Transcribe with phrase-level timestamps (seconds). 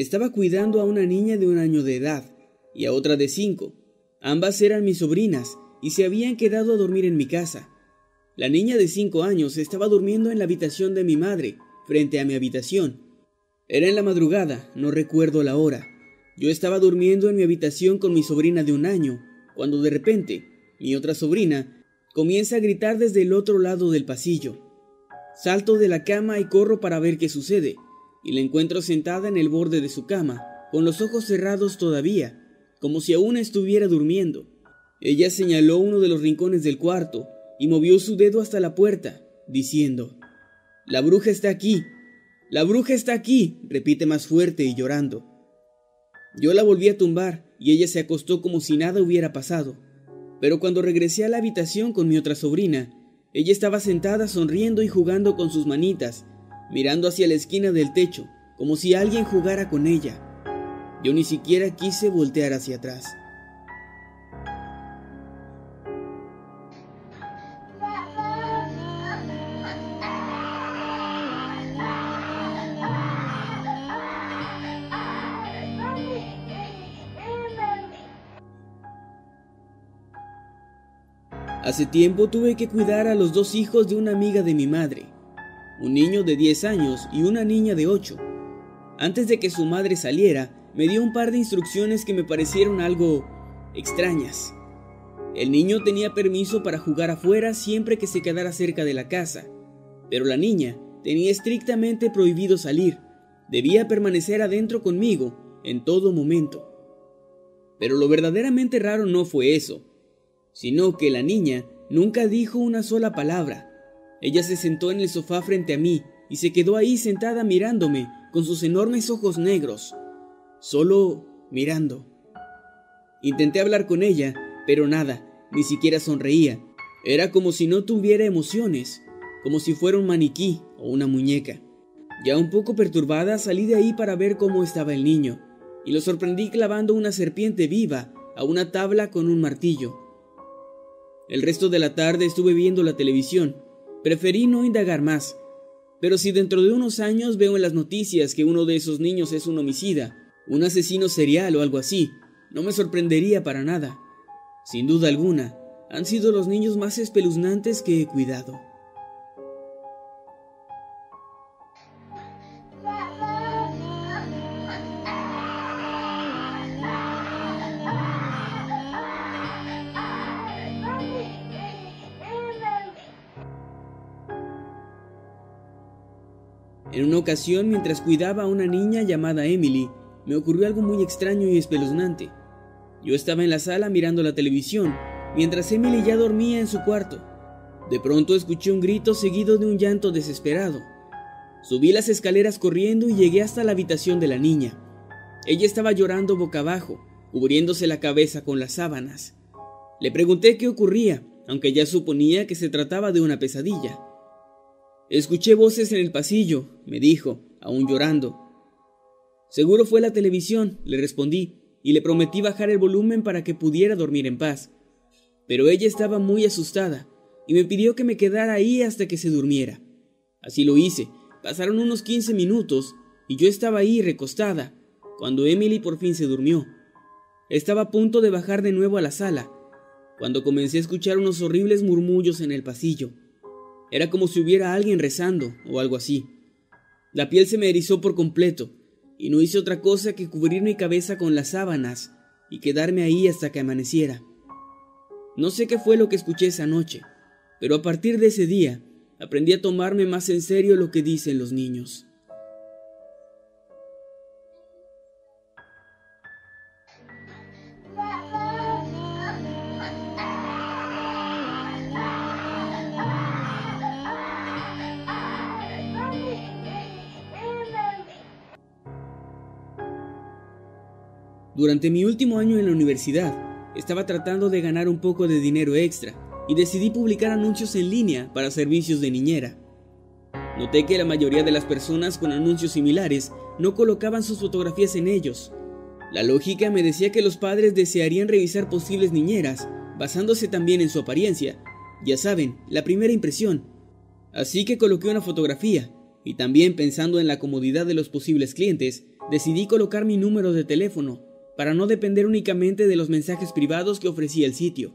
[0.00, 2.24] Estaba cuidando a una niña de un año de edad
[2.74, 3.74] y a otra de cinco.
[4.22, 7.68] Ambas eran mis sobrinas y se habían quedado a dormir en mi casa.
[8.34, 12.24] La niña de cinco años estaba durmiendo en la habitación de mi madre, frente a
[12.24, 13.02] mi habitación.
[13.68, 15.86] Era en la madrugada, no recuerdo la hora.
[16.38, 19.20] Yo estaba durmiendo en mi habitación con mi sobrina de un año,
[19.54, 21.84] cuando de repente, mi otra sobrina
[22.14, 24.56] comienza a gritar desde el otro lado del pasillo.
[25.36, 27.76] Salto de la cama y corro para ver qué sucede
[28.22, 32.40] y la encuentro sentada en el borde de su cama, con los ojos cerrados todavía,
[32.80, 34.46] como si aún estuviera durmiendo.
[35.00, 37.26] Ella señaló uno de los rincones del cuarto
[37.58, 40.18] y movió su dedo hasta la puerta, diciendo,
[40.86, 41.82] La bruja está aquí,
[42.50, 45.24] la bruja está aquí, repite más fuerte y llorando.
[46.40, 49.76] Yo la volví a tumbar y ella se acostó como si nada hubiera pasado.
[50.40, 52.92] Pero cuando regresé a la habitación con mi otra sobrina,
[53.34, 56.24] ella estaba sentada sonriendo y jugando con sus manitas
[56.70, 60.18] mirando hacia la esquina del techo, como si alguien jugara con ella.
[61.02, 63.04] Yo ni siquiera quise voltear hacia atrás.
[81.62, 85.09] Hace tiempo tuve que cuidar a los dos hijos de una amiga de mi madre
[85.80, 88.16] un niño de 10 años y una niña de 8.
[88.98, 92.82] Antes de que su madre saliera, me dio un par de instrucciones que me parecieron
[92.82, 93.26] algo
[93.74, 94.54] extrañas.
[95.34, 99.46] El niño tenía permiso para jugar afuera siempre que se quedara cerca de la casa,
[100.10, 102.98] pero la niña tenía estrictamente prohibido salir.
[103.48, 106.66] Debía permanecer adentro conmigo en todo momento.
[107.78, 109.82] Pero lo verdaderamente raro no fue eso,
[110.52, 113.69] sino que la niña nunca dijo una sola palabra
[114.20, 118.08] ella se sentó en el sofá frente a mí y se quedó ahí sentada mirándome
[118.32, 119.94] con sus enormes ojos negros,
[120.60, 122.06] solo mirando.
[123.22, 124.34] Intenté hablar con ella,
[124.66, 126.60] pero nada, ni siquiera sonreía.
[127.04, 129.02] Era como si no tuviera emociones,
[129.42, 131.60] como si fuera un maniquí o una muñeca.
[132.24, 135.40] Ya un poco perturbada salí de ahí para ver cómo estaba el niño,
[135.86, 139.98] y lo sorprendí clavando una serpiente viva a una tabla con un martillo.
[141.28, 143.56] El resto de la tarde estuve viendo la televisión
[144.02, 145.36] Preferí no indagar más.
[146.00, 149.32] Pero si dentro de unos años veo en las noticias que uno de esos niños
[149.32, 150.16] es un homicida,
[150.48, 152.10] un asesino serial o algo así,
[152.50, 153.98] no me sorprendería para nada.
[154.64, 155.56] Sin duda alguna,
[155.90, 158.69] han sido los niños más espeluznantes que he cuidado.
[176.92, 179.88] En una ocasión, mientras cuidaba a una niña llamada Emily,
[180.26, 182.30] me ocurrió algo muy extraño y espeluznante.
[183.04, 184.94] Yo estaba en la sala mirando la televisión,
[185.36, 187.22] mientras Emily ya dormía en su cuarto.
[187.90, 190.80] De pronto escuché un grito seguido de un llanto desesperado.
[191.62, 194.78] Subí las escaleras corriendo y llegué hasta la habitación de la niña.
[195.46, 197.00] Ella estaba llorando boca abajo,
[197.30, 199.36] cubriéndose la cabeza con las sábanas.
[200.00, 203.98] Le pregunté qué ocurría, aunque ya suponía que se trataba de una pesadilla.
[205.10, 208.38] Escuché voces en el pasillo, me dijo, aún llorando.
[209.50, 213.96] Seguro fue la televisión, le respondí, y le prometí bajar el volumen para que pudiera
[213.96, 214.70] dormir en paz.
[215.48, 217.08] Pero ella estaba muy asustada
[217.48, 219.82] y me pidió que me quedara ahí hasta que se durmiera.
[220.42, 221.08] Así lo hice,
[221.42, 222.94] pasaron unos 15 minutos
[223.28, 224.78] y yo estaba ahí recostada,
[225.18, 226.66] cuando Emily por fin se durmió.
[227.48, 229.50] Estaba a punto de bajar de nuevo a la sala,
[230.20, 233.10] cuando comencé a escuchar unos horribles murmullos en el pasillo.
[233.90, 236.26] Era como si hubiera alguien rezando o algo así.
[237.12, 238.70] La piel se me erizó por completo,
[239.18, 242.12] y no hice otra cosa que cubrir mi cabeza con las sábanas
[242.50, 244.22] y quedarme ahí hasta que amaneciera.
[245.36, 247.02] No sé qué fue lo que escuché esa noche,
[247.60, 248.82] pero a partir de ese día
[249.18, 252.06] aprendí a tomarme más en serio lo que dicen los niños.
[271.60, 273.36] Durante mi último año en la universidad,
[273.76, 276.14] estaba tratando de ganar un poco de dinero extra
[276.48, 279.58] y decidí publicar anuncios en línea para servicios de niñera.
[280.58, 285.06] Noté que la mayoría de las personas con anuncios similares no colocaban sus fotografías en
[285.06, 285.52] ellos.
[286.14, 289.68] La lógica me decía que los padres desearían revisar posibles niñeras,
[289.98, 291.62] basándose también en su apariencia.
[292.06, 293.64] Ya saben, la primera impresión.
[294.32, 295.92] Así que coloqué una fotografía,
[296.24, 300.64] y también pensando en la comodidad de los posibles clientes, decidí colocar mi número de
[300.64, 301.28] teléfono
[301.60, 304.94] para no depender únicamente de los mensajes privados que ofrecía el sitio.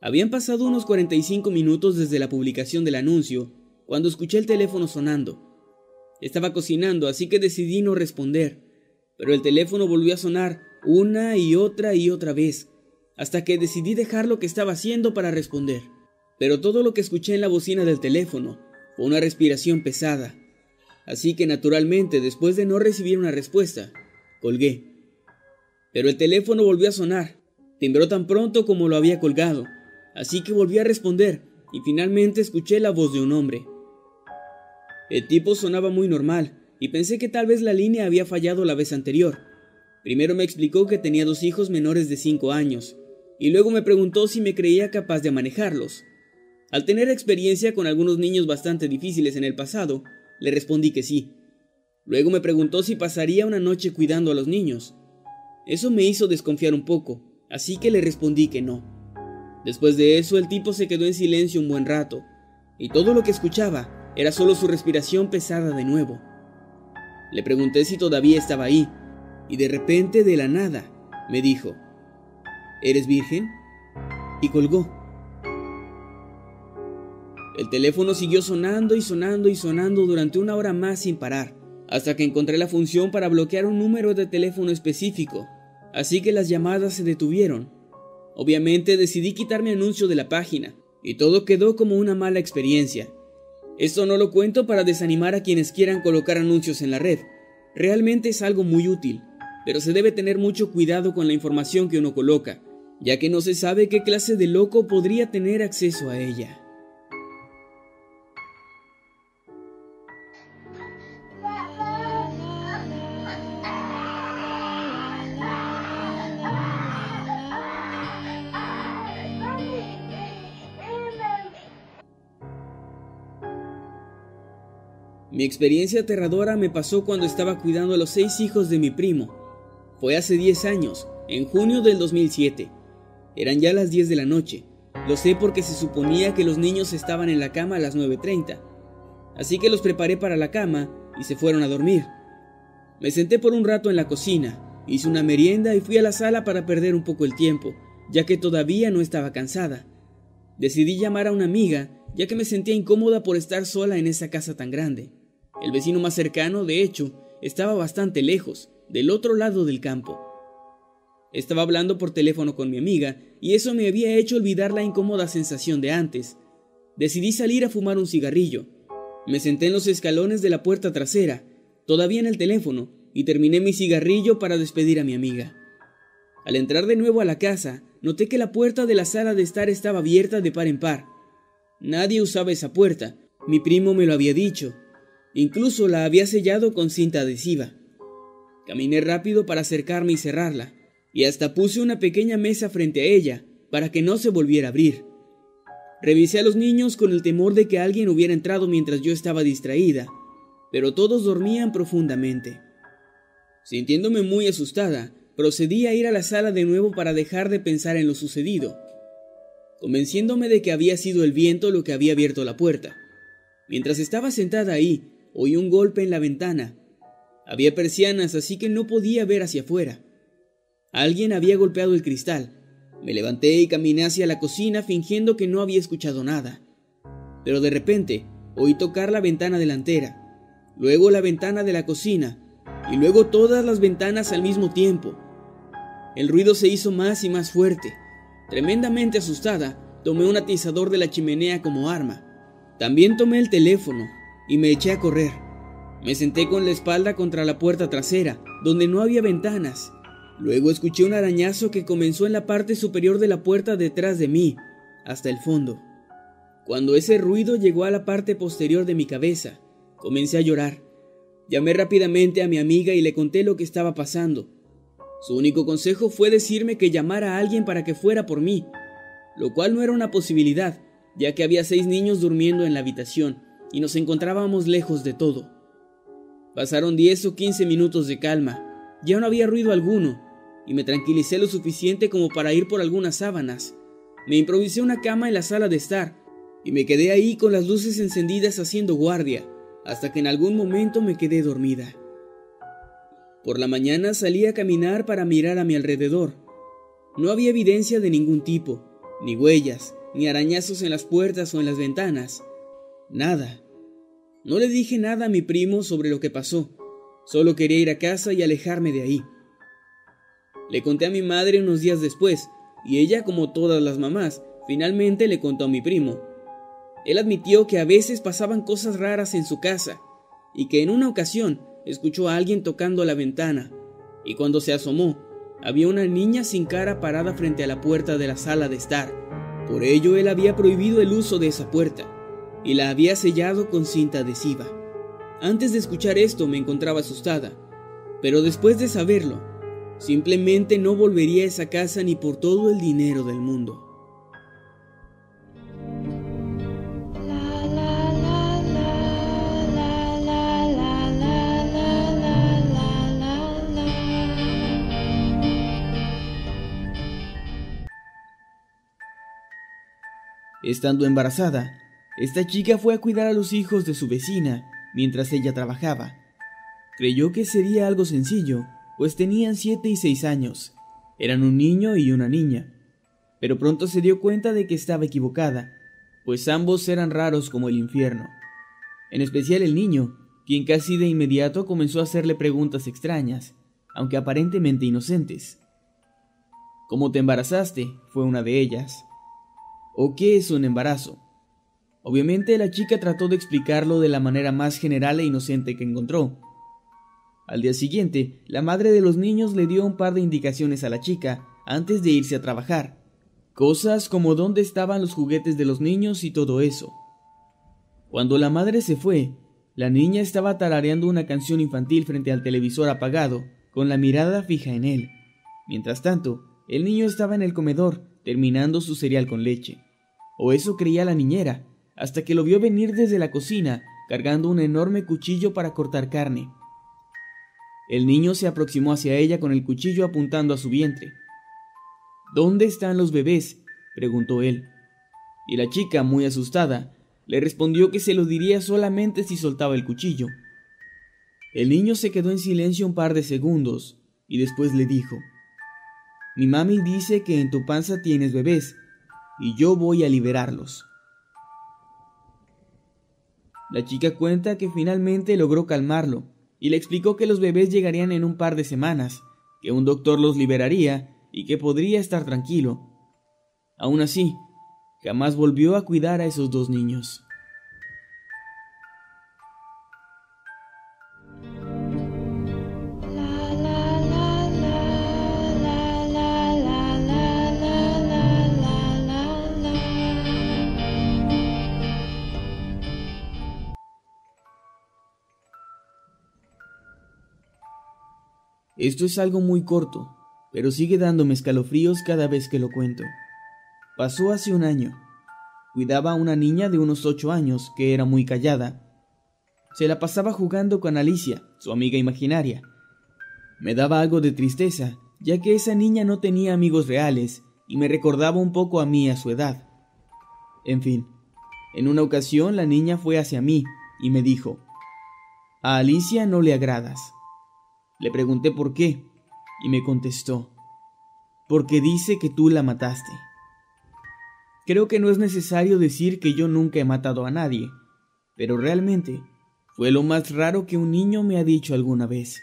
[0.00, 3.52] Habían pasado unos 45 minutos desde la publicación del anuncio
[3.86, 5.40] cuando escuché el teléfono sonando.
[6.20, 8.60] Estaba cocinando, así que decidí no responder,
[9.16, 12.68] pero el teléfono volvió a sonar una y otra y otra vez,
[13.16, 15.82] hasta que decidí dejar lo que estaba haciendo para responder.
[16.40, 18.58] Pero todo lo que escuché en la bocina del teléfono
[18.96, 20.34] fue una respiración pesada,
[21.06, 23.92] así que naturalmente después de no recibir una respuesta,
[24.40, 24.84] Colgué.
[25.92, 27.36] Pero el teléfono volvió a sonar.
[27.78, 29.66] Timbró tan pronto como lo había colgado,
[30.14, 31.42] así que volví a responder
[31.72, 33.64] y finalmente escuché la voz de un hombre.
[35.10, 38.74] El tipo sonaba muy normal y pensé que tal vez la línea había fallado la
[38.74, 39.38] vez anterior.
[40.02, 42.96] Primero me explicó que tenía dos hijos menores de 5 años
[43.38, 46.04] y luego me preguntó si me creía capaz de manejarlos.
[46.70, 50.02] Al tener experiencia con algunos niños bastante difíciles en el pasado,
[50.40, 51.30] le respondí que sí.
[52.06, 54.94] Luego me preguntó si pasaría una noche cuidando a los niños.
[55.66, 57.20] Eso me hizo desconfiar un poco,
[57.50, 58.84] así que le respondí que no.
[59.64, 62.22] Después de eso el tipo se quedó en silencio un buen rato,
[62.78, 66.20] y todo lo que escuchaba era solo su respiración pesada de nuevo.
[67.32, 68.88] Le pregunté si todavía estaba ahí,
[69.48, 70.84] y de repente, de la nada,
[71.28, 71.74] me dijo,
[72.82, 73.48] ¿Eres virgen?
[74.42, 74.88] Y colgó.
[77.58, 82.16] El teléfono siguió sonando y sonando y sonando durante una hora más sin parar hasta
[82.16, 85.46] que encontré la función para bloquear un número de teléfono específico,
[85.92, 87.70] así que las llamadas se detuvieron.
[88.34, 93.08] Obviamente decidí quitar mi anuncio de la página, y todo quedó como una mala experiencia.
[93.78, 97.20] Esto no lo cuento para desanimar a quienes quieran colocar anuncios en la red,
[97.74, 99.22] realmente es algo muy útil,
[99.64, 102.62] pero se debe tener mucho cuidado con la información que uno coloca,
[103.00, 106.65] ya que no se sabe qué clase de loco podría tener acceso a ella.
[125.36, 129.36] Mi experiencia aterradora me pasó cuando estaba cuidando a los seis hijos de mi primo.
[130.00, 132.70] Fue hace 10 años, en junio del 2007.
[133.36, 134.64] Eran ya las 10 de la noche.
[135.06, 138.62] Lo sé porque se suponía que los niños estaban en la cama a las 9.30.
[139.36, 142.06] Así que los preparé para la cama y se fueron a dormir.
[143.02, 146.12] Me senté por un rato en la cocina, hice una merienda y fui a la
[146.12, 147.74] sala para perder un poco el tiempo,
[148.10, 149.84] ya que todavía no estaba cansada.
[150.56, 154.30] Decidí llamar a una amiga, ya que me sentía incómoda por estar sola en esa
[154.30, 155.12] casa tan grande.
[155.62, 160.20] El vecino más cercano, de hecho, estaba bastante lejos, del otro lado del campo.
[161.32, 165.28] Estaba hablando por teléfono con mi amiga y eso me había hecho olvidar la incómoda
[165.28, 166.36] sensación de antes.
[166.96, 168.66] Decidí salir a fumar un cigarrillo.
[169.26, 171.44] Me senté en los escalones de la puerta trasera,
[171.86, 175.56] todavía en el teléfono, y terminé mi cigarrillo para despedir a mi amiga.
[176.44, 179.42] Al entrar de nuevo a la casa, noté que la puerta de la sala de
[179.42, 181.06] estar estaba abierta de par en par.
[181.80, 184.74] Nadie usaba esa puerta, mi primo me lo había dicho,
[185.38, 187.74] Incluso la había sellado con cinta adhesiva.
[188.66, 190.72] Caminé rápido para acercarme y cerrarla,
[191.12, 194.70] y hasta puse una pequeña mesa frente a ella para que no se volviera a
[194.70, 195.04] abrir.
[196.00, 199.42] Revisé a los niños con el temor de que alguien hubiera entrado mientras yo estaba
[199.42, 200.06] distraída,
[200.72, 202.62] pero todos dormían profundamente.
[203.62, 207.98] Sintiéndome muy asustada, procedí a ir a la sala de nuevo para dejar de pensar
[207.98, 208.74] en lo sucedido,
[209.80, 212.96] convenciéndome de que había sido el viento lo que había abierto la puerta.
[213.68, 215.02] Mientras estaba sentada ahí,
[215.38, 216.74] oí un golpe en la ventana.
[217.46, 220.00] Había persianas, así que no podía ver hacia afuera.
[220.92, 222.58] Alguien había golpeado el cristal.
[223.02, 226.62] Me levanté y caminé hacia la cocina fingiendo que no había escuchado nada.
[227.44, 228.24] Pero de repente
[228.56, 232.42] oí tocar la ventana delantera, luego la ventana de la cocina
[232.90, 235.18] y luego todas las ventanas al mismo tiempo.
[236.16, 237.92] El ruido se hizo más y más fuerte.
[238.48, 242.24] Tremendamente asustada, tomé un atizador de la chimenea como arma.
[242.78, 244.06] También tomé el teléfono
[244.48, 245.32] y me eché a correr.
[246.04, 249.92] Me senté con la espalda contra la puerta trasera, donde no había ventanas.
[250.38, 254.28] Luego escuché un arañazo que comenzó en la parte superior de la puerta detrás de
[254.28, 254.56] mí,
[255.04, 255.80] hasta el fondo.
[256.64, 259.58] Cuando ese ruido llegó a la parte posterior de mi cabeza,
[259.96, 260.82] comencé a llorar.
[261.48, 264.48] Llamé rápidamente a mi amiga y le conté lo que estaba pasando.
[265.26, 268.66] Su único consejo fue decirme que llamara a alguien para que fuera por mí,
[269.36, 270.80] lo cual no era una posibilidad,
[271.16, 275.50] ya que había seis niños durmiendo en la habitación y nos encontrábamos lejos de todo.
[276.54, 278.62] Pasaron diez o quince minutos de calma,
[279.04, 280.20] ya no había ruido alguno,
[280.66, 283.74] y me tranquilicé lo suficiente como para ir por algunas sábanas.
[284.26, 286.16] Me improvisé una cama en la sala de estar,
[286.64, 289.46] y me quedé ahí con las luces encendidas haciendo guardia,
[289.84, 291.94] hasta que en algún momento me quedé dormida.
[293.44, 296.34] Por la mañana salí a caminar para mirar a mi alrededor.
[297.16, 298.82] No había evidencia de ningún tipo,
[299.22, 302.42] ni huellas, ni arañazos en las puertas o en las ventanas.
[303.10, 303.60] Nada.
[304.44, 306.70] No le dije nada a mi primo sobre lo que pasó.
[307.24, 309.24] Solo quería ir a casa y alejarme de ahí.
[310.70, 312.48] Le conté a mi madre unos días después,
[312.84, 316.20] y ella, como todas las mamás, finalmente le contó a mi primo.
[317.04, 320.00] Él admitió que a veces pasaban cosas raras en su casa,
[320.52, 323.72] y que en una ocasión escuchó a alguien tocando la ventana,
[324.24, 325.16] y cuando se asomó,
[325.62, 329.12] había una niña sin cara parada frente a la puerta de la sala de estar.
[329.68, 332.12] Por ello él había prohibido el uso de esa puerta,
[332.66, 334.66] y la había sellado con cinta adhesiva.
[335.40, 337.52] Antes de escuchar esto me encontraba asustada,
[338.20, 339.40] pero después de saberlo,
[339.98, 343.84] simplemente no volvería a esa casa ni por todo el dinero del mundo.
[360.64, 361.85] Estando embarazada,
[362.16, 366.14] esta chica fue a cuidar a los hijos de su vecina mientras ella trabajaba.
[366.96, 368.64] Creyó que sería algo sencillo,
[368.96, 370.74] pues tenían siete y seis años.
[371.18, 372.72] Eran un niño y una niña.
[373.38, 375.72] Pero pronto se dio cuenta de que estaba equivocada,
[376.24, 378.26] pues ambos eran raros como el infierno.
[379.10, 383.54] En especial el niño, quien casi de inmediato comenzó a hacerle preguntas extrañas,
[383.94, 385.60] aunque aparentemente inocentes.
[386.88, 387.88] ¿Cómo te embarazaste?
[388.08, 389.04] fue una de ellas.
[389.94, 391.25] ¿O qué es un embarazo?
[392.08, 396.38] Obviamente la chica trató de explicarlo de la manera más general e inocente que encontró.
[397.48, 400.88] Al día siguiente, la madre de los niños le dio un par de indicaciones a
[400.88, 403.02] la chica antes de irse a trabajar.
[403.54, 406.92] Cosas como dónde estaban los juguetes de los niños y todo eso.
[408.08, 409.32] Cuando la madre se fue,
[409.74, 414.70] la niña estaba tarareando una canción infantil frente al televisor apagado, con la mirada fija
[414.70, 415.08] en él.
[415.66, 419.80] Mientras tanto, el niño estaba en el comedor, terminando su cereal con leche
[420.36, 421.64] o eso creía la niñera,
[421.96, 426.50] hasta que lo vio venir desde la cocina cargando un enorme cuchillo para cortar carne.
[427.88, 431.12] El niño se aproximó hacia ella con el cuchillo apuntando a su vientre.
[432.34, 433.62] ¿Dónde están los bebés?
[433.94, 434.68] preguntó él.
[435.48, 436.92] Y la chica, muy asustada,
[437.26, 440.28] le respondió que se lo diría solamente si soltaba el cuchillo.
[441.54, 443.98] El niño se quedó en silencio un par de segundos
[444.28, 445.16] y después le dijo,
[446.36, 448.76] Mi mami dice que en tu panza tienes bebés
[449.40, 450.85] y yo voy a liberarlos.
[453.70, 456.24] La chica cuenta que finalmente logró calmarlo
[456.58, 459.22] y le explicó que los bebés llegarían en un par de semanas,
[459.60, 462.80] que un doctor los liberaría y que podría estar tranquilo.
[463.76, 464.34] Aún así,
[465.02, 467.25] jamás volvió a cuidar a esos dos niños.
[488.86, 490.16] Esto es algo muy corto,
[490.52, 493.02] pero sigue dándome escalofríos cada vez que lo cuento.
[493.96, 494.96] Pasó hace un año.
[495.74, 498.80] Cuidaba a una niña de unos ocho años que era muy callada.
[499.74, 502.62] Se la pasaba jugando con Alicia, su amiga imaginaria.
[503.58, 507.88] Me daba algo de tristeza, ya que esa niña no tenía amigos reales y me
[507.88, 509.68] recordaba un poco a mí a su edad.
[510.64, 511.08] En fin,
[511.74, 513.64] En una ocasión la niña fue hacia mí
[514.00, 514.60] y me dijo,
[515.60, 517.15] a Alicia no le agradas.
[517.98, 519.02] Le pregunté por qué
[519.64, 520.50] y me contestó,
[521.48, 523.12] porque dice que tú la mataste.
[524.66, 527.70] Creo que no es necesario decir que yo nunca he matado a nadie,
[528.36, 529.22] pero realmente
[529.76, 532.42] fue lo más raro que un niño me ha dicho alguna vez.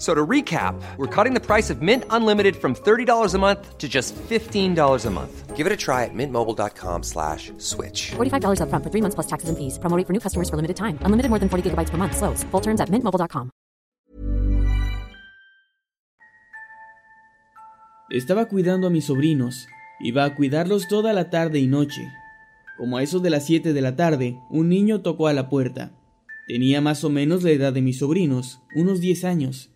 [0.00, 3.86] So to recap, we're cutting the price of Mint Unlimited from $30 a month to
[3.86, 5.54] just $15 a month.
[5.54, 8.12] Give it a try at mintmobile.com slash switch.
[8.12, 9.78] $45 up front for three months plus taxes and fees.
[9.78, 10.98] Promoting for new customers for limited time.
[11.04, 12.16] Unlimited more than 40 gigabytes per month.
[12.16, 12.44] Slows.
[12.44, 13.50] Full terms at mintmobile.com.
[18.10, 19.68] Estaba cuidando a mis sobrinos.
[20.00, 22.10] Iba a cuidarlos toda la tarde y noche.
[22.78, 25.92] Como a eso de las 7 de la tarde, un niño tocó a la puerta.
[26.48, 29.70] Tenía más o menos la edad de mis sobrinos, unos 10 años.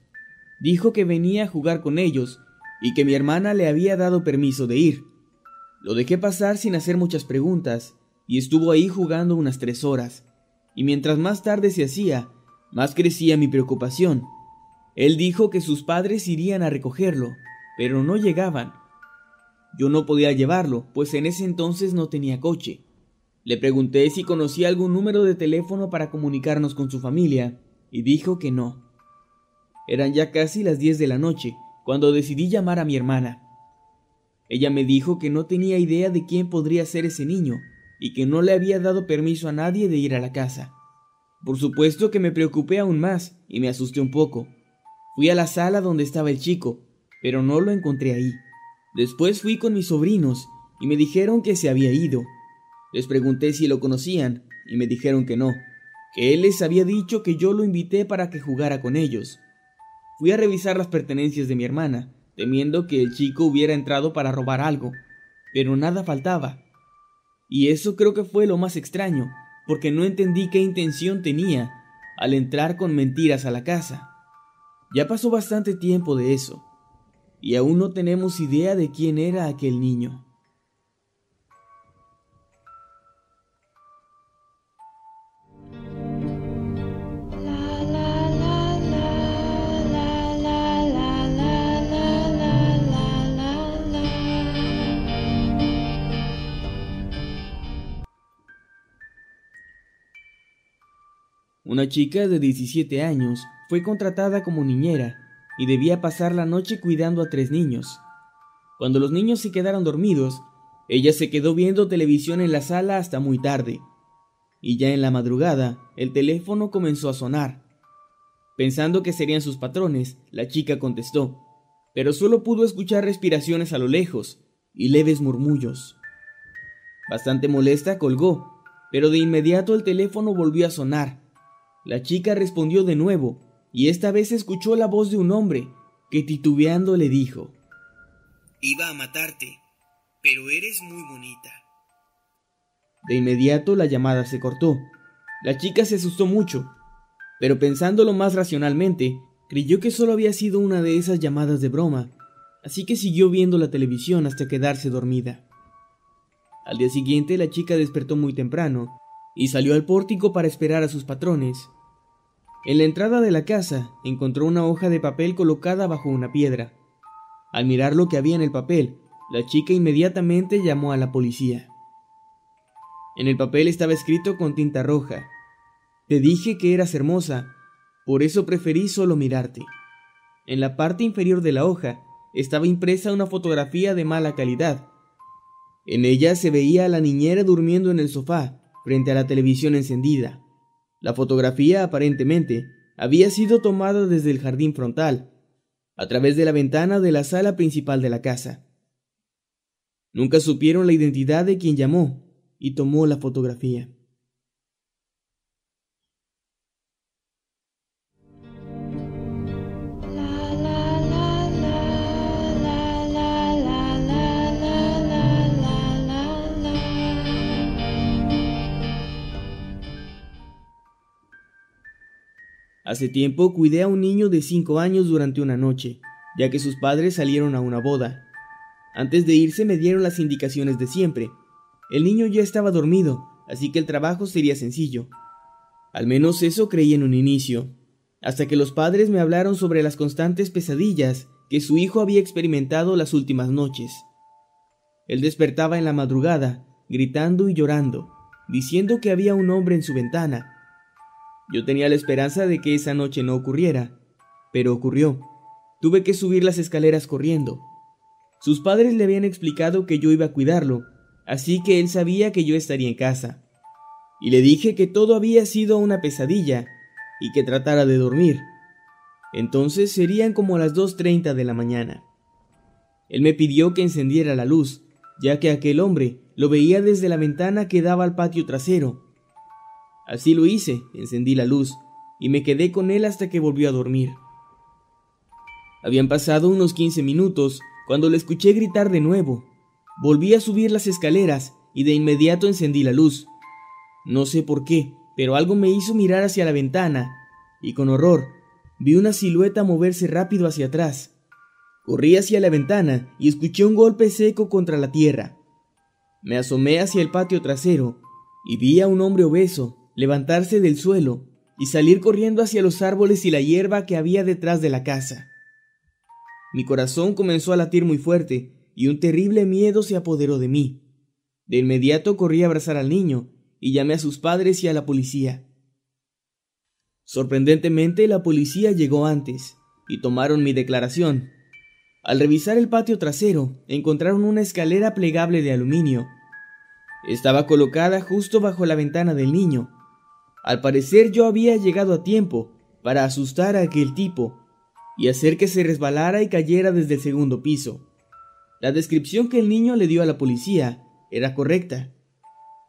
[0.60, 2.40] Dijo que venía a jugar con ellos
[2.80, 5.04] y que mi hermana le había dado permiso de ir.
[5.82, 7.94] Lo dejé pasar sin hacer muchas preguntas
[8.26, 10.24] y estuvo ahí jugando unas tres horas.
[10.74, 12.28] Y mientras más tarde se hacía,
[12.72, 14.22] más crecía mi preocupación.
[14.96, 17.30] Él dijo que sus padres irían a recogerlo,
[17.76, 18.72] pero no llegaban.
[19.78, 22.84] Yo no podía llevarlo, pues en ese entonces no tenía coche.
[23.44, 28.38] Le pregunté si conocía algún número de teléfono para comunicarnos con su familia, y dijo
[28.38, 28.83] que no.
[29.86, 33.42] Eran ya casi las 10 de la noche cuando decidí llamar a mi hermana.
[34.48, 37.60] Ella me dijo que no tenía idea de quién podría ser ese niño
[38.00, 40.72] y que no le había dado permiso a nadie de ir a la casa.
[41.44, 44.48] Por supuesto que me preocupé aún más y me asusté un poco.
[45.14, 46.80] Fui a la sala donde estaba el chico,
[47.22, 48.32] pero no lo encontré ahí.
[48.94, 50.46] Después fui con mis sobrinos
[50.80, 52.22] y me dijeron que se había ido.
[52.92, 55.52] Les pregunté si lo conocían y me dijeron que no,
[56.14, 59.40] que él les había dicho que yo lo invité para que jugara con ellos.
[60.18, 64.32] Fui a revisar las pertenencias de mi hermana, temiendo que el chico hubiera entrado para
[64.32, 64.92] robar algo,
[65.52, 66.62] pero nada faltaba.
[67.48, 69.30] Y eso creo que fue lo más extraño,
[69.66, 71.70] porque no entendí qué intención tenía
[72.16, 74.10] al entrar con mentiras a la casa.
[74.94, 76.64] Ya pasó bastante tiempo de eso,
[77.40, 80.23] y aún no tenemos idea de quién era aquel niño.
[101.66, 105.16] Una chica de 17 años fue contratada como niñera
[105.56, 108.00] y debía pasar la noche cuidando a tres niños.
[108.76, 110.42] Cuando los niños se quedaron dormidos,
[110.90, 113.80] ella se quedó viendo televisión en la sala hasta muy tarde.
[114.60, 117.64] Y ya en la madrugada, el teléfono comenzó a sonar.
[118.58, 121.38] Pensando que serían sus patrones, la chica contestó,
[121.94, 124.38] pero solo pudo escuchar respiraciones a lo lejos
[124.74, 125.96] y leves murmullos.
[127.08, 131.23] Bastante molesta, colgó, pero de inmediato el teléfono volvió a sonar
[131.84, 133.38] la chica respondió de nuevo,
[133.72, 135.68] y esta vez escuchó la voz de un hombre,
[136.10, 137.50] que titubeando le dijo,
[138.60, 139.58] Iba a matarte,
[140.22, 141.50] pero eres muy bonita.
[143.06, 144.78] De inmediato la llamada se cortó.
[145.42, 146.70] La chica se asustó mucho,
[147.38, 149.18] pero pensándolo más racionalmente,
[149.50, 152.08] creyó que solo había sido una de esas llamadas de broma,
[152.64, 155.46] así que siguió viendo la televisión hasta quedarse dormida.
[156.64, 158.88] Al día siguiente la chica despertó muy temprano
[159.34, 161.70] y salió al pórtico para esperar a sus patrones.
[162.64, 166.72] En la entrada de la casa encontró una hoja de papel colocada bajo una piedra.
[167.52, 168.98] Al mirar lo que había en el papel,
[169.30, 171.68] la chica inmediatamente llamó a la policía.
[173.16, 175.28] En el papel estaba escrito con tinta roja.
[176.08, 177.54] Te dije que eras hermosa,
[178.06, 179.60] por eso preferí solo mirarte.
[180.46, 182.02] En la parte inferior de la hoja
[182.34, 184.88] estaba impresa una fotografía de mala calidad.
[185.86, 189.74] En ella se veía a la niñera durmiendo en el sofá, frente a la televisión
[189.74, 190.40] encendida.
[191.00, 192.66] La fotografía aparentemente
[192.96, 195.32] había sido tomada desde el jardín frontal,
[195.96, 198.66] a través de la ventana de la sala principal de la casa.
[200.12, 202.24] Nunca supieron la identidad de quien llamó
[202.58, 203.88] y tomó la fotografía.
[222.84, 226.00] Hace tiempo cuidé a un niño de 5 años durante una noche,
[226.38, 228.28] ya que sus padres salieron a una boda.
[228.94, 231.30] Antes de irse me dieron las indicaciones de siempre.
[231.90, 235.08] El niño ya estaba dormido, así que el trabajo sería sencillo.
[235.94, 237.74] Al menos eso creí en un inicio,
[238.20, 242.96] hasta que los padres me hablaron sobre las constantes pesadillas que su hijo había experimentado
[242.96, 243.92] las últimas noches.
[245.08, 248.10] Él despertaba en la madrugada, gritando y llorando,
[248.48, 250.53] diciendo que había un hombre en su ventana.
[251.52, 253.98] Yo tenía la esperanza de que esa noche no ocurriera,
[254.52, 255.20] pero ocurrió.
[255.80, 257.60] Tuve que subir las escaleras corriendo.
[258.40, 260.82] Sus padres le habían explicado que yo iba a cuidarlo,
[261.26, 263.42] así que él sabía que yo estaría en casa.
[264.20, 266.66] Y le dije que todo había sido una pesadilla
[267.20, 268.40] y que tratara de dormir.
[269.32, 272.04] Entonces serían como las 2.30 de la mañana.
[273.08, 274.84] Él me pidió que encendiera la luz,
[275.20, 279.03] ya que aquel hombre lo veía desde la ventana que daba al patio trasero.
[280.06, 281.74] Así lo hice, encendí la luz
[282.20, 284.14] y me quedé con él hasta que volvió a dormir.
[285.82, 289.44] Habían pasado unos 15 minutos cuando le escuché gritar de nuevo.
[290.02, 293.26] Volví a subir las escaleras y de inmediato encendí la luz.
[294.06, 297.14] No sé por qué, pero algo me hizo mirar hacia la ventana
[297.62, 298.24] y con horror
[298.78, 301.14] vi una silueta moverse rápido hacia atrás.
[301.84, 305.36] Corrí hacia la ventana y escuché un golpe seco contra la tierra.
[306.22, 308.00] Me asomé hacia el patio trasero
[308.46, 311.26] y vi a un hombre obeso levantarse del suelo
[311.58, 315.28] y salir corriendo hacia los árboles y la hierba que había detrás de la casa.
[316.52, 320.82] Mi corazón comenzó a latir muy fuerte y un terrible miedo se apoderó de mí.
[321.46, 323.28] De inmediato corrí a abrazar al niño
[323.60, 325.46] y llamé a sus padres y a la policía.
[327.04, 329.56] Sorprendentemente, la policía llegó antes
[329.88, 331.30] y tomaron mi declaración.
[332.02, 336.06] Al revisar el patio trasero, encontraron una escalera plegable de aluminio.
[337.08, 339.70] Estaba colocada justo bajo la ventana del niño.
[340.44, 342.52] Al parecer yo había llegado a tiempo
[342.82, 344.38] para asustar a aquel tipo
[344.96, 347.88] y hacer que se resbalara y cayera desde el segundo piso.
[348.60, 351.92] La descripción que el niño le dio a la policía era correcta.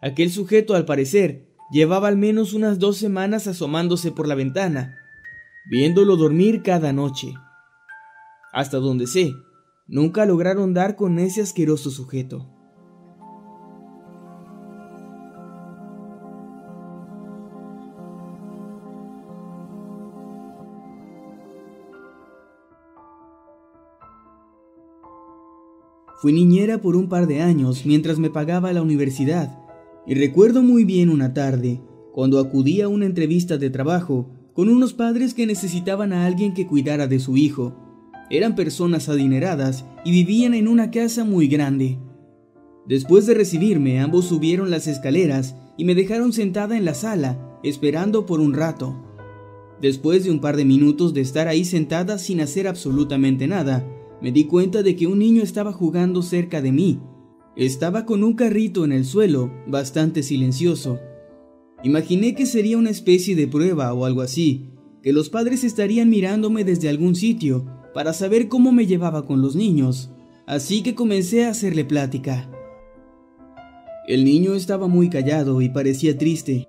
[0.02, 4.98] Aquel sujeto, al parecer, Llevaba al menos unas dos semanas asomándose por la ventana,
[5.70, 7.34] viéndolo dormir cada noche.
[8.54, 9.34] Hasta donde sé,
[9.88, 12.55] nunca lograron dar con ese asqueroso sujeto.
[26.26, 29.60] Fui niñera por un par de años mientras me pagaba la universidad
[30.08, 31.82] y recuerdo muy bien una tarde,
[32.14, 36.66] cuando acudí a una entrevista de trabajo con unos padres que necesitaban a alguien que
[36.66, 37.76] cuidara de su hijo.
[38.32, 42.00] Eran personas adineradas y vivían en una casa muy grande.
[42.88, 48.26] Después de recibirme, ambos subieron las escaleras y me dejaron sentada en la sala, esperando
[48.26, 48.96] por un rato.
[49.80, 53.86] Después de un par de minutos de estar ahí sentada sin hacer absolutamente nada,
[54.22, 57.00] me di cuenta de que un niño estaba jugando cerca de mí
[57.56, 61.00] estaba con un carrito en el suelo, bastante silencioso.
[61.84, 64.66] Imaginé que sería una especie de prueba o algo así,
[65.02, 69.56] que los padres estarían mirándome desde algún sitio para saber cómo me llevaba con los
[69.56, 70.12] niños,
[70.48, 72.52] así que comencé a hacerle plática.
[74.08, 76.68] El niño estaba muy callado y parecía triste.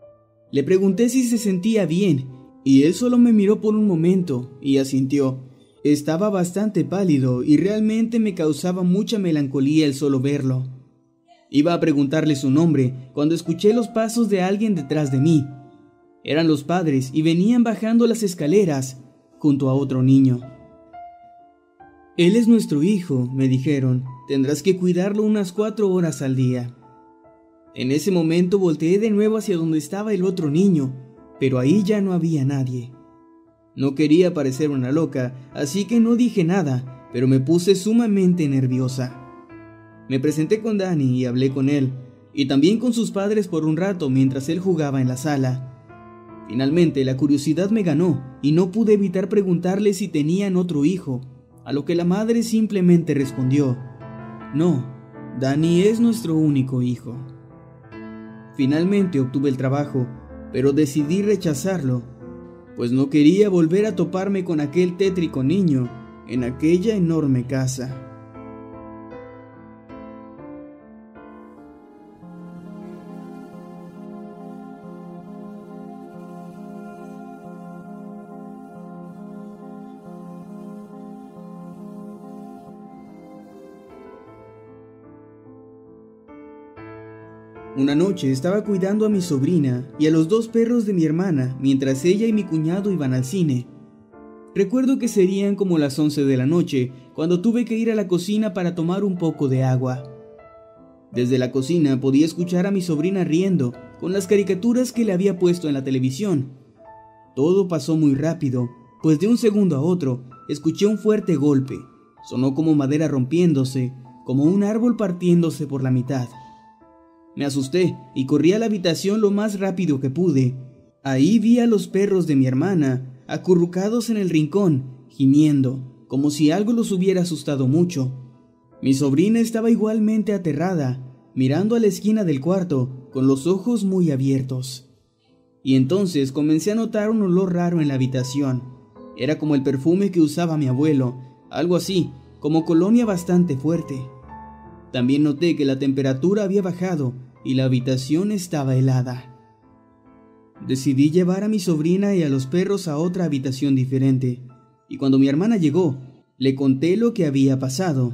[0.52, 2.28] Le pregunté si se sentía bien,
[2.64, 5.45] y él solo me miró por un momento y asintió.
[5.92, 10.66] Estaba bastante pálido y realmente me causaba mucha melancolía el solo verlo.
[11.48, 15.46] Iba a preguntarle su nombre cuando escuché los pasos de alguien detrás de mí.
[16.24, 19.00] Eran los padres y venían bajando las escaleras
[19.38, 20.40] junto a otro niño.
[22.16, 24.02] Él es nuestro hijo, me dijeron.
[24.26, 26.76] Tendrás que cuidarlo unas cuatro horas al día.
[27.76, 30.92] En ese momento volteé de nuevo hacia donde estaba el otro niño,
[31.38, 32.95] pero ahí ya no había nadie.
[33.76, 39.22] No quería parecer una loca, así que no dije nada, pero me puse sumamente nerviosa.
[40.08, 41.92] Me presenté con Danny y hablé con él,
[42.32, 45.84] y también con sus padres por un rato mientras él jugaba en la sala.
[46.48, 51.20] Finalmente la curiosidad me ganó y no pude evitar preguntarle si tenían otro hijo,
[51.64, 53.76] a lo que la madre simplemente respondió,
[54.54, 54.86] no,
[55.38, 57.14] Danny es nuestro único hijo.
[58.56, 60.06] Finalmente obtuve el trabajo,
[60.50, 62.15] pero decidí rechazarlo,
[62.76, 65.88] pues no quería volver a toparme con aquel tétrico niño
[66.28, 68.05] en aquella enorme casa.
[87.78, 91.58] Una noche estaba cuidando a mi sobrina y a los dos perros de mi hermana
[91.60, 93.66] mientras ella y mi cuñado iban al cine.
[94.54, 98.08] Recuerdo que serían como las 11 de la noche cuando tuve que ir a la
[98.08, 100.04] cocina para tomar un poco de agua.
[101.12, 105.38] Desde la cocina podía escuchar a mi sobrina riendo con las caricaturas que le había
[105.38, 106.52] puesto en la televisión.
[107.34, 108.70] Todo pasó muy rápido,
[109.02, 111.74] pues de un segundo a otro escuché un fuerte golpe.
[112.26, 113.92] Sonó como madera rompiéndose,
[114.24, 116.26] como un árbol partiéndose por la mitad.
[117.36, 120.56] Me asusté y corrí a la habitación lo más rápido que pude.
[121.04, 126.50] Ahí vi a los perros de mi hermana, acurrucados en el rincón, gimiendo, como si
[126.50, 128.10] algo los hubiera asustado mucho.
[128.82, 131.02] Mi sobrina estaba igualmente aterrada,
[131.34, 134.88] mirando a la esquina del cuarto, con los ojos muy abiertos.
[135.62, 138.62] Y entonces comencé a notar un olor raro en la habitación.
[139.16, 141.16] Era como el perfume que usaba mi abuelo,
[141.50, 144.00] algo así, como colonia bastante fuerte.
[144.92, 149.32] También noté que la temperatura había bajado y la habitación estaba helada.
[150.66, 154.42] Decidí llevar a mi sobrina y a los perros a otra habitación diferente,
[154.88, 155.96] y cuando mi hermana llegó,
[156.38, 158.12] le conté lo que había pasado.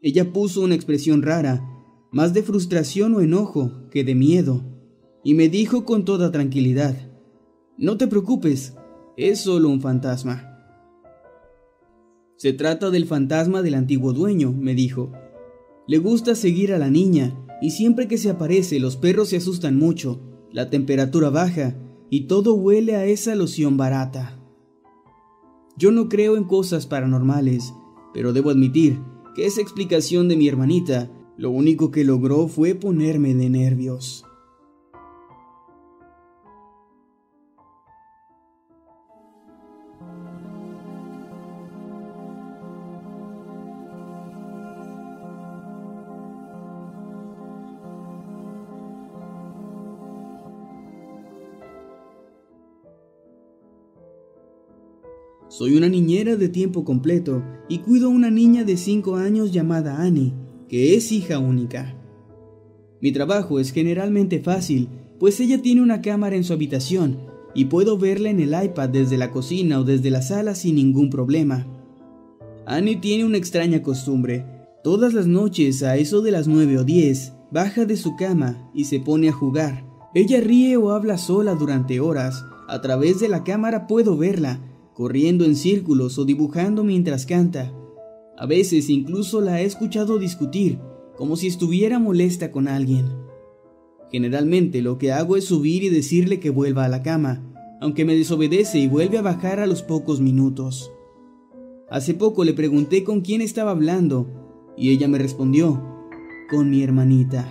[0.00, 1.68] Ella puso una expresión rara,
[2.12, 4.64] más de frustración o enojo que de miedo,
[5.22, 6.96] y me dijo con toda tranquilidad,
[7.76, 8.74] No te preocupes,
[9.18, 10.46] es solo un fantasma.
[12.38, 15.12] Se trata del fantasma del antiguo dueño, me dijo.
[15.86, 19.78] Le gusta seguir a la niña y siempre que se aparece los perros se asustan
[19.78, 20.20] mucho,
[20.52, 21.76] la temperatura baja
[22.10, 24.38] y todo huele a esa loción barata.
[25.76, 27.72] Yo no creo en cosas paranormales,
[28.12, 28.98] pero debo admitir
[29.34, 34.24] que esa explicación de mi hermanita lo único que logró fue ponerme de nervios.
[55.50, 60.00] Soy una niñera de tiempo completo y cuido a una niña de 5 años llamada
[60.00, 60.32] Annie,
[60.68, 61.96] que es hija única.
[63.00, 67.18] Mi trabajo es generalmente fácil, pues ella tiene una cámara en su habitación
[67.52, 71.10] y puedo verla en el iPad desde la cocina o desde la sala sin ningún
[71.10, 71.66] problema.
[72.64, 74.46] Annie tiene una extraña costumbre.
[74.84, 78.84] Todas las noches, a eso de las 9 o 10, baja de su cama y
[78.84, 79.84] se pone a jugar.
[80.14, 82.44] Ella ríe o habla sola durante horas.
[82.68, 84.60] A través de la cámara puedo verla,
[85.00, 87.72] corriendo en círculos o dibujando mientras canta.
[88.36, 90.78] A veces incluso la he escuchado discutir,
[91.16, 93.06] como si estuviera molesta con alguien.
[94.12, 97.42] Generalmente lo que hago es subir y decirle que vuelva a la cama,
[97.80, 100.92] aunque me desobedece y vuelve a bajar a los pocos minutos.
[101.88, 104.26] Hace poco le pregunté con quién estaba hablando
[104.76, 105.82] y ella me respondió,
[106.50, 107.48] con mi hermanita.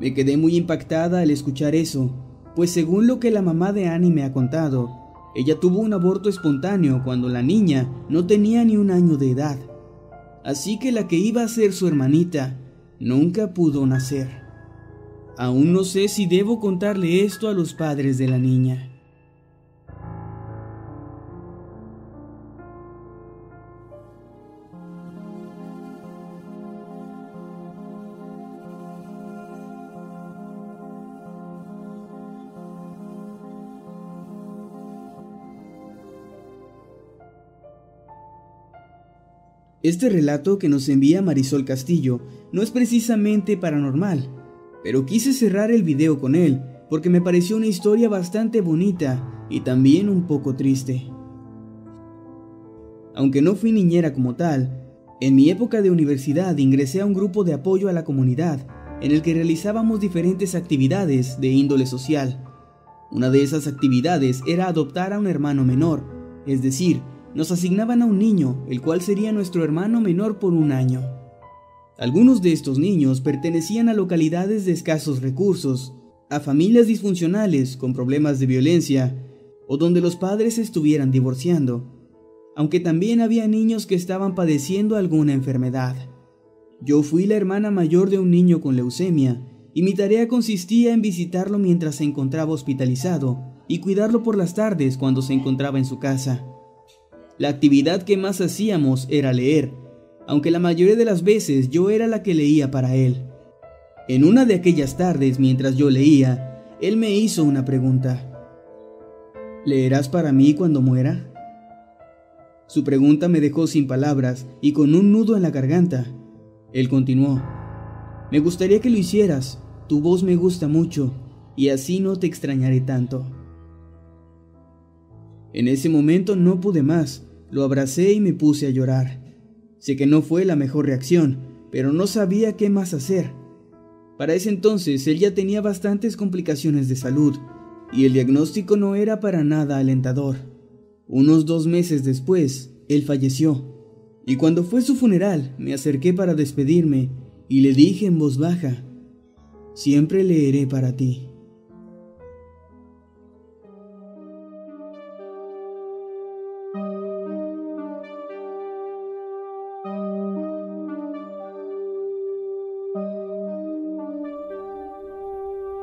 [0.00, 2.10] Me quedé muy impactada al escuchar eso,
[2.56, 5.01] pues según lo que la mamá de Annie me ha contado,
[5.34, 9.58] ella tuvo un aborto espontáneo cuando la niña no tenía ni un año de edad.
[10.44, 12.58] Así que la que iba a ser su hermanita
[12.98, 14.42] nunca pudo nacer.
[15.38, 18.91] Aún no sé si debo contarle esto a los padres de la niña.
[39.82, 42.20] Este relato que nos envía Marisol Castillo
[42.52, 44.28] no es precisamente paranormal,
[44.84, 49.60] pero quise cerrar el video con él porque me pareció una historia bastante bonita y
[49.60, 51.08] también un poco triste.
[53.16, 54.84] Aunque no fui niñera como tal,
[55.20, 58.64] en mi época de universidad ingresé a un grupo de apoyo a la comunidad
[59.00, 62.44] en el que realizábamos diferentes actividades de índole social.
[63.10, 66.04] Una de esas actividades era adoptar a un hermano menor,
[66.46, 67.02] es decir,
[67.34, 71.02] nos asignaban a un niño, el cual sería nuestro hermano menor por un año.
[71.98, 75.94] Algunos de estos niños pertenecían a localidades de escasos recursos,
[76.30, 79.16] a familias disfuncionales con problemas de violencia
[79.68, 82.10] o donde los padres estuvieran divorciando,
[82.56, 85.96] aunque también había niños que estaban padeciendo alguna enfermedad.
[86.80, 91.00] Yo fui la hermana mayor de un niño con leucemia y mi tarea consistía en
[91.00, 95.98] visitarlo mientras se encontraba hospitalizado y cuidarlo por las tardes cuando se encontraba en su
[95.98, 96.44] casa.
[97.42, 99.72] La actividad que más hacíamos era leer,
[100.28, 103.24] aunque la mayoría de las veces yo era la que leía para él.
[104.06, 108.30] En una de aquellas tardes, mientras yo leía, él me hizo una pregunta.
[109.66, 111.32] ¿Leerás para mí cuando muera?
[112.68, 116.06] Su pregunta me dejó sin palabras y con un nudo en la garganta.
[116.72, 117.42] Él continuó.
[118.30, 119.58] Me gustaría que lo hicieras.
[119.88, 121.12] Tu voz me gusta mucho
[121.56, 123.26] y así no te extrañaré tanto.
[125.52, 129.20] En ese momento no pude más, lo abracé y me puse a llorar.
[129.78, 131.38] Sé que no fue la mejor reacción,
[131.70, 133.30] pero no sabía qué más hacer.
[134.18, 137.36] Para ese entonces él ya tenía bastantes complicaciones de salud
[137.92, 140.36] y el diagnóstico no era para nada alentador.
[141.06, 143.62] Unos dos meses después, él falleció.
[144.26, 147.10] Y cuando fue su funeral, me acerqué para despedirme
[147.48, 148.82] y le dije en voz baja,
[149.74, 151.31] siempre leeré para ti.